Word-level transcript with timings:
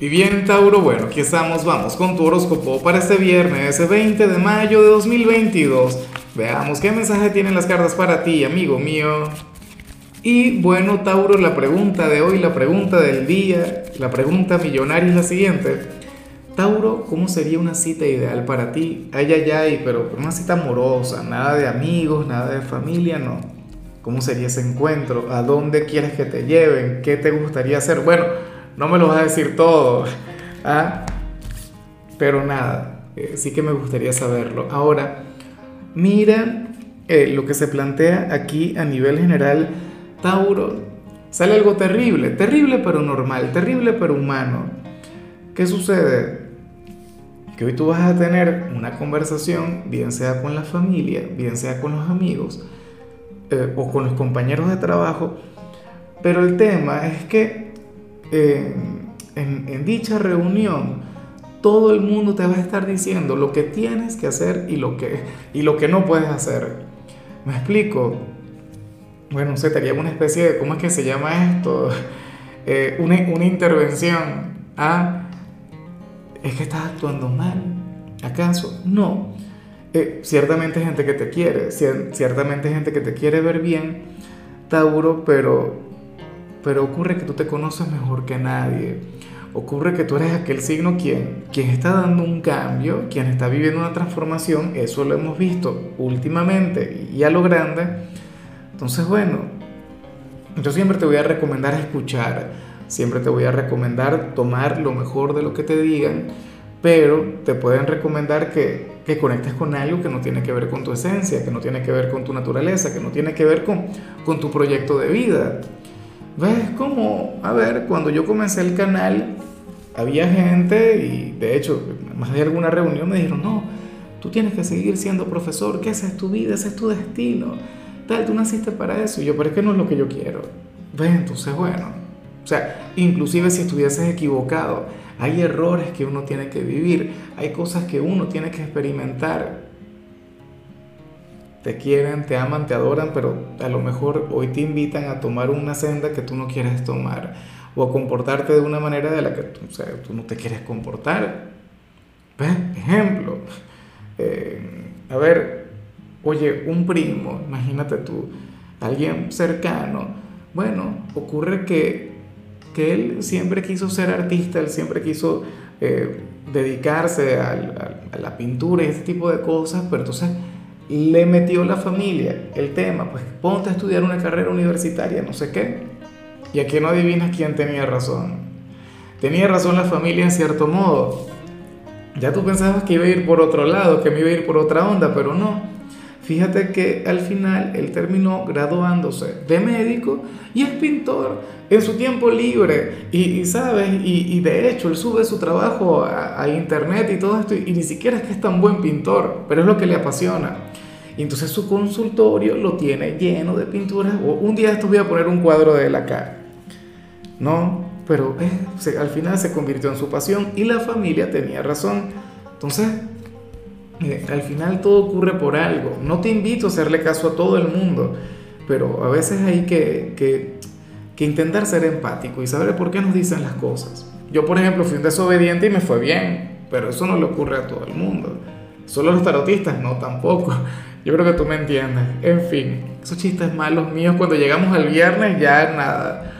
Y 0.00 0.08
bien, 0.08 0.46
Tauro, 0.46 0.80
bueno, 0.80 1.08
aquí 1.08 1.20
estamos, 1.20 1.62
vamos 1.66 1.94
con 1.94 2.16
tu 2.16 2.24
horóscopo 2.24 2.82
para 2.82 2.96
este 2.96 3.16
viernes, 3.16 3.74
ese 3.74 3.84
20 3.84 4.28
de 4.28 4.38
mayo 4.38 4.80
de 4.80 4.88
2022. 4.88 5.98
Veamos 6.34 6.80
qué 6.80 6.90
mensaje 6.90 7.28
tienen 7.28 7.54
las 7.54 7.66
cartas 7.66 7.94
para 7.94 8.24
ti, 8.24 8.44
amigo 8.44 8.78
mío. 8.78 9.24
Y 10.22 10.62
bueno, 10.62 11.00
Tauro, 11.00 11.36
la 11.36 11.54
pregunta 11.54 12.08
de 12.08 12.22
hoy, 12.22 12.38
la 12.38 12.54
pregunta 12.54 12.98
del 12.98 13.26
día, 13.26 13.84
la 13.98 14.08
pregunta 14.08 14.56
millonaria 14.56 15.10
es 15.10 15.16
la 15.16 15.22
siguiente. 15.22 15.80
Tauro, 16.56 17.04
¿cómo 17.04 17.28
sería 17.28 17.58
una 17.58 17.74
cita 17.74 18.06
ideal 18.06 18.46
para 18.46 18.72
ti? 18.72 19.10
Ay, 19.12 19.30
ay, 19.30 19.50
ay, 19.50 19.82
pero 19.84 20.12
una 20.16 20.32
cita 20.32 20.54
amorosa, 20.54 21.22
nada 21.22 21.56
de 21.56 21.68
amigos, 21.68 22.26
nada 22.26 22.54
de 22.54 22.62
familia, 22.62 23.18
no. 23.18 23.38
¿Cómo 24.00 24.22
sería 24.22 24.46
ese 24.46 24.62
encuentro? 24.62 25.30
¿A 25.30 25.42
dónde 25.42 25.84
quieres 25.84 26.12
que 26.12 26.24
te 26.24 26.46
lleven? 26.46 27.02
¿Qué 27.02 27.18
te 27.18 27.32
gustaría 27.32 27.76
hacer? 27.76 28.00
Bueno, 28.00 28.24
no 28.80 28.88
me 28.88 28.96
lo 28.96 29.08
vas 29.08 29.18
a 29.18 29.22
decir 29.24 29.56
todo, 29.56 30.06
¿ah? 30.64 31.04
pero 32.18 32.46
nada, 32.46 33.02
eh, 33.14 33.34
sí 33.36 33.52
que 33.52 33.60
me 33.60 33.72
gustaría 33.72 34.10
saberlo. 34.10 34.68
Ahora, 34.70 35.24
mira 35.94 36.68
eh, 37.06 37.26
lo 37.26 37.44
que 37.44 37.52
se 37.52 37.68
plantea 37.68 38.30
aquí 38.32 38.78
a 38.78 38.86
nivel 38.86 39.18
general, 39.18 39.68
Tauro, 40.22 40.80
sale 41.28 41.56
algo 41.56 41.76
terrible, 41.76 42.30
terrible 42.30 42.78
pero 42.78 43.02
normal, 43.02 43.52
terrible 43.52 43.92
pero 43.92 44.14
humano. 44.14 44.70
¿Qué 45.54 45.66
sucede? 45.66 46.48
Que 47.58 47.66
hoy 47.66 47.74
tú 47.74 47.88
vas 47.88 48.00
a 48.00 48.18
tener 48.18 48.72
una 48.74 48.96
conversación, 48.96 49.90
bien 49.90 50.10
sea 50.10 50.40
con 50.40 50.54
la 50.54 50.62
familia, 50.62 51.28
bien 51.36 51.58
sea 51.58 51.82
con 51.82 51.96
los 51.96 52.08
amigos 52.08 52.66
eh, 53.50 53.74
o 53.76 53.92
con 53.92 54.06
los 54.06 54.14
compañeros 54.14 54.70
de 54.70 54.78
trabajo, 54.78 55.36
pero 56.22 56.42
el 56.42 56.56
tema 56.56 57.06
es 57.06 57.24
que 57.24 57.69
en, 58.30 59.84
dicha 59.84 60.18
reunión, 60.18 61.02
todo 61.62 61.92
el 61.92 62.00
mundo 62.00 62.34
te 62.34 62.46
va 62.46 62.54
a 62.54 62.60
estar 62.60 62.86
diciendo 62.86 63.36
lo 63.36 63.52
que 63.52 63.62
tienes 63.62 64.16
que 64.16 64.26
hacer 64.26 64.66
y 64.68 64.76
lo 64.76 64.96
que, 64.96 65.20
y 65.52 65.62
lo 65.62 65.76
que 65.76 65.88
no 65.88 66.04
puedes 66.04 66.28
hacer. 66.28 66.84
¿Me 67.44 67.52
explico? 67.54 68.16
Bueno, 69.30 69.52
no 69.52 69.56
sé, 69.56 69.70
te 69.70 69.92
una 69.92 70.10
especie 70.10 70.52
de, 70.52 70.58
¿cómo 70.58 70.74
es 70.74 70.80
que 70.80 70.90
se 70.90 71.04
llama 71.04 71.56
esto? 71.56 71.90
Eh, 72.66 72.98
una, 73.00 73.16
una, 73.34 73.46
intervención. 73.46 74.52
¿Ah? 74.76 75.22
Es 76.42 76.54
que 76.54 76.64
estás 76.64 76.84
actuando 76.84 77.26
mal. 77.26 77.58
¿Acaso? 78.22 78.82
No. 78.84 79.32
Eh, 79.92 80.20
ciertamente 80.22 80.80
gente 80.80 81.04
que 81.04 81.14
te 81.14 81.30
quiere, 81.30 81.72
ciertamente 81.72 82.68
gente 82.68 82.92
que 82.92 83.00
te 83.00 83.12
quiere 83.12 83.40
ver 83.40 83.60
bien, 83.60 84.02
Tauro, 84.68 85.24
pero 85.24 85.89
pero 86.62 86.84
ocurre 86.84 87.16
que 87.16 87.24
tú 87.24 87.34
te 87.34 87.46
conoces 87.46 87.90
mejor 87.90 88.24
que 88.24 88.38
nadie. 88.38 88.98
Ocurre 89.52 89.94
que 89.94 90.04
tú 90.04 90.16
eres 90.16 90.32
aquel 90.32 90.60
signo 90.60 90.96
quien, 90.96 91.44
quien 91.52 91.70
está 91.70 91.92
dando 91.92 92.22
un 92.22 92.40
cambio, 92.40 93.08
quien 93.10 93.26
está 93.26 93.48
viviendo 93.48 93.80
una 93.80 93.92
transformación, 93.92 94.72
eso 94.76 95.04
lo 95.04 95.14
hemos 95.14 95.38
visto 95.38 95.92
últimamente 95.98 97.08
y 97.12 97.24
a 97.24 97.30
lo 97.30 97.42
grande. 97.42 97.82
Entonces, 98.72 99.06
bueno, 99.08 99.40
yo 100.62 100.70
siempre 100.70 100.98
te 100.98 101.04
voy 101.04 101.16
a 101.16 101.24
recomendar 101.24 101.74
escuchar, 101.74 102.52
siempre 102.86 103.20
te 103.20 103.28
voy 103.28 103.44
a 103.44 103.50
recomendar 103.50 104.34
tomar 104.34 104.78
lo 104.80 104.92
mejor 104.92 105.34
de 105.34 105.42
lo 105.42 105.52
que 105.52 105.64
te 105.64 105.80
digan, 105.82 106.28
pero 106.80 107.40
te 107.44 107.54
pueden 107.54 107.86
recomendar 107.86 108.52
que, 108.52 109.00
que 109.04 109.18
conectes 109.18 109.52
con 109.54 109.74
algo 109.74 110.00
que 110.00 110.08
no 110.08 110.20
tiene 110.20 110.42
que 110.42 110.52
ver 110.52 110.70
con 110.70 110.84
tu 110.84 110.92
esencia, 110.92 111.44
que 111.44 111.50
no 111.50 111.60
tiene 111.60 111.82
que 111.82 111.90
ver 111.92 112.10
con 112.10 112.24
tu 112.24 112.32
naturaleza, 112.32 112.94
que 112.94 113.00
no 113.00 113.08
tiene 113.08 113.34
que 113.34 113.44
ver 113.44 113.64
con, 113.64 113.86
con 114.24 114.38
tu 114.38 114.50
proyecto 114.50 114.98
de 114.98 115.08
vida. 115.08 115.60
¿Ves 116.36 116.70
como, 116.76 117.40
a 117.42 117.52
ver, 117.52 117.86
cuando 117.86 118.10
yo 118.10 118.24
comencé 118.24 118.60
el 118.60 118.74
canal, 118.74 119.36
había 119.96 120.28
gente 120.28 121.04
y 121.04 121.32
de 121.38 121.56
hecho, 121.56 121.82
más 122.16 122.32
de 122.32 122.42
alguna 122.42 122.70
reunión 122.70 123.08
me 123.08 123.16
dijeron, 123.16 123.42
no, 123.42 123.64
tú 124.20 124.30
tienes 124.30 124.54
que 124.54 124.64
seguir 124.64 124.96
siendo 124.96 125.26
profesor, 125.26 125.80
que 125.80 125.90
esa 125.90 126.06
es 126.06 126.16
tu 126.16 126.28
vida, 126.30 126.54
ese 126.54 126.68
es 126.68 126.76
tu 126.76 126.88
destino, 126.88 127.54
tal, 128.06 128.26
tú 128.26 128.34
naciste 128.34 128.70
para 128.70 129.02
eso. 129.02 129.20
Y 129.20 129.24
yo, 129.24 129.36
pero 129.36 129.50
es 129.50 129.54
que 129.54 129.62
no 129.62 129.72
es 129.72 129.78
lo 129.78 129.88
que 129.88 129.96
yo 129.96 130.08
quiero. 130.08 130.42
¿Ves? 130.96 131.10
Entonces, 131.10 131.54
bueno, 131.54 131.88
o 132.42 132.46
sea, 132.46 132.92
inclusive 132.96 133.50
si 133.50 133.62
estuvieses 133.62 134.08
equivocado, 134.08 134.86
hay 135.18 135.40
errores 135.40 135.90
que 135.90 136.04
uno 136.04 136.22
tiene 136.22 136.48
que 136.48 136.60
vivir, 136.60 137.12
hay 137.36 137.52
cosas 137.52 137.84
que 137.84 138.00
uno 138.00 138.26
tiene 138.28 138.50
que 138.50 138.62
experimentar 138.62 139.69
te 141.62 141.76
quieren, 141.76 142.24
te 142.24 142.36
aman, 142.36 142.66
te 142.66 142.74
adoran, 142.74 143.10
pero 143.12 143.36
a 143.60 143.68
lo 143.68 143.80
mejor 143.80 144.28
hoy 144.32 144.48
te 144.48 144.62
invitan 144.62 145.04
a 145.04 145.20
tomar 145.20 145.50
una 145.50 145.74
senda 145.74 146.12
que 146.12 146.22
tú 146.22 146.34
no 146.34 146.46
quieres 146.48 146.84
tomar 146.84 147.34
o 147.76 147.84
a 147.84 147.92
comportarte 147.92 148.52
de 148.54 148.60
una 148.60 148.80
manera 148.80 149.10
de 149.12 149.22
la 149.22 149.34
que 149.34 149.42
tú, 149.42 149.60
tú 150.06 150.14
no 150.14 150.22
te 150.22 150.36
quieres 150.36 150.60
comportar. 150.60 151.50
¿Ves? 152.38 152.56
Ejemplo. 152.76 153.38
Eh, 154.18 154.60
a 155.10 155.16
ver, 155.18 155.68
oye, 156.24 156.64
un 156.66 156.86
primo, 156.86 157.40
imagínate 157.46 157.96
tú, 157.98 158.30
alguien 158.80 159.30
cercano. 159.30 160.08
Bueno, 160.54 160.94
ocurre 161.14 161.64
que, 161.64 162.12
que 162.74 162.92
él 162.94 163.22
siempre 163.22 163.62
quiso 163.62 163.90
ser 163.90 164.10
artista, 164.10 164.58
él 164.60 164.70
siempre 164.70 165.02
quiso 165.02 165.44
eh, 165.80 166.20
dedicarse 166.52 167.38
a, 167.38 167.52
a 168.12 168.18
la 168.18 168.36
pintura 168.36 168.82
y 168.82 168.86
ese 168.86 169.02
tipo 169.02 169.30
de 169.30 169.42
cosas, 169.42 169.84
pero 169.90 170.02
entonces 170.02 170.30
le 170.90 171.24
metió 171.24 171.64
la 171.64 171.76
familia 171.76 172.50
el 172.56 172.74
tema, 172.74 173.10
pues 173.10 173.22
ponte 173.40 173.68
a 173.68 173.72
estudiar 173.72 174.02
una 174.02 174.18
carrera 174.18 174.50
universitaria, 174.50 175.22
no 175.22 175.32
sé 175.32 175.52
qué. 175.52 175.84
Y 176.52 176.58
aquí 176.58 176.80
no 176.80 176.88
adivinas 176.88 177.34
quién 177.34 177.54
tenía 177.54 177.86
razón. 177.86 178.40
Tenía 179.20 179.46
razón 179.46 179.76
la 179.76 179.84
familia 179.84 180.24
en 180.24 180.32
cierto 180.32 180.66
modo. 180.66 181.28
Ya 182.18 182.32
tú 182.32 182.44
pensabas 182.44 182.82
que 182.82 182.94
iba 182.94 183.04
a 183.04 183.08
ir 183.08 183.24
por 183.24 183.40
otro 183.40 183.66
lado, 183.66 184.02
que 184.02 184.10
me 184.10 184.20
iba 184.20 184.30
a 184.30 184.32
ir 184.32 184.46
por 184.46 184.56
otra 184.56 184.88
onda, 184.88 185.14
pero 185.14 185.32
no. 185.32 185.62
Fíjate 186.30 186.68
que 186.68 187.02
al 187.08 187.18
final 187.18 187.72
él 187.74 187.90
terminó 187.90 188.44
graduándose 188.46 189.34
de 189.48 189.58
médico 189.58 190.22
y 190.54 190.62
es 190.62 190.68
pintor 190.68 191.40
en 191.68 191.82
su 191.82 191.94
tiempo 191.94 192.30
libre. 192.30 193.08
Y, 193.10 193.44
sabes, 193.44 193.88
y, 194.04 194.38
de 194.38 194.70
hecho 194.70 194.86
él 194.86 194.96
sube 194.96 195.24
su 195.24 195.40
trabajo 195.40 196.04
a, 196.04 196.48
internet 196.48 197.10
y 197.12 197.18
todo 197.18 197.40
esto, 197.40 197.56
y, 197.56 197.72
ni 197.72 197.82
siquiera 197.82 198.18
es 198.18 198.22
que 198.22 198.32
es 198.34 198.40
tan 198.40 198.60
buen 198.60 198.80
pintor, 198.80 199.46
pero 199.48 199.62
es 199.62 199.66
lo 199.66 199.76
que 199.76 199.86
le 199.86 199.96
apasiona. 199.96 200.56
Y 201.16 201.22
entonces 201.22 201.50
su 201.50 201.68
consultorio 201.68 202.54
lo 202.54 202.74
tiene 202.74 203.18
lleno 203.18 203.56
de 203.56 203.66
pinturas. 203.66 204.14
Un 204.22 204.54
día 204.54 204.70
esto 204.70 204.86
voy 204.86 204.98
a 204.98 205.08
poner 205.08 205.26
un 205.26 205.40
cuadro 205.40 205.74
de 205.74 205.86
él 205.86 205.96
acá. 205.96 206.36
No, 207.40 207.86
pero 208.06 208.36
eh, 208.38 208.96
al 208.96 209.08
final 209.08 209.36
se 209.36 209.52
convirtió 209.52 209.90
en 209.90 209.96
su 209.96 210.08
pasión 210.08 210.50
y 210.54 210.62
la 210.62 210.78
familia 210.78 211.28
tenía 211.28 211.60
razón. 211.60 212.04
Entonces, 212.52 212.86
al 214.28 214.42
final 214.42 214.80
todo 214.80 215.04
ocurre 215.04 215.34
por 215.38 215.56
algo. 215.56 215.98
No 216.02 216.20
te 216.20 216.30
invito 216.30 216.66
a 216.66 216.68
hacerle 216.70 217.02
caso 217.02 217.28
a 217.28 217.36
todo 217.36 217.56
el 217.58 217.68
mundo, 217.68 218.16
pero 218.66 219.04
a 219.04 219.10
veces 219.10 219.42
hay 219.42 219.62
que, 219.66 220.14
que, 220.16 221.24
intentar 221.24 221.66
ser 221.66 221.84
empático 221.84 222.42
y 222.42 222.46
saber 222.46 222.74
por 222.76 222.90
qué 222.90 223.02
nos 223.02 223.12
dicen 223.12 223.42
las 223.42 223.52
cosas. 223.52 224.10
Yo, 224.32 224.46
por 224.46 224.58
ejemplo, 224.58 224.84
fui 224.84 224.96
un 224.96 225.02
desobediente 225.02 225.66
y 225.66 225.70
me 225.70 225.80
fue 225.80 226.00
bien, 226.00 226.60
pero 226.70 226.88
eso 226.88 227.06
no 227.06 227.18
le 227.18 227.24
ocurre 227.24 227.58
a 227.58 227.66
todo 227.66 227.84
el 227.86 227.92
mundo. 227.92 228.38
Solo 228.86 229.12
los 229.12 229.22
tarotistas, 229.22 229.78
no 229.78 229.96
tampoco. 229.96 230.54
Yo 231.04 231.12
creo 231.12 231.26
que 231.26 231.32
tú 231.32 231.44
me 231.44 231.56
entiendes. 231.56 232.04
En 232.22 232.40
fin, 232.40 232.84
esos 233.02 233.18
chistes 233.18 233.54
malos 233.54 233.92
míos 233.92 234.14
cuando 234.16 234.34
llegamos 234.34 234.74
al 234.74 234.88
viernes 234.88 235.38
ya 235.38 235.74
nada. 235.76 236.39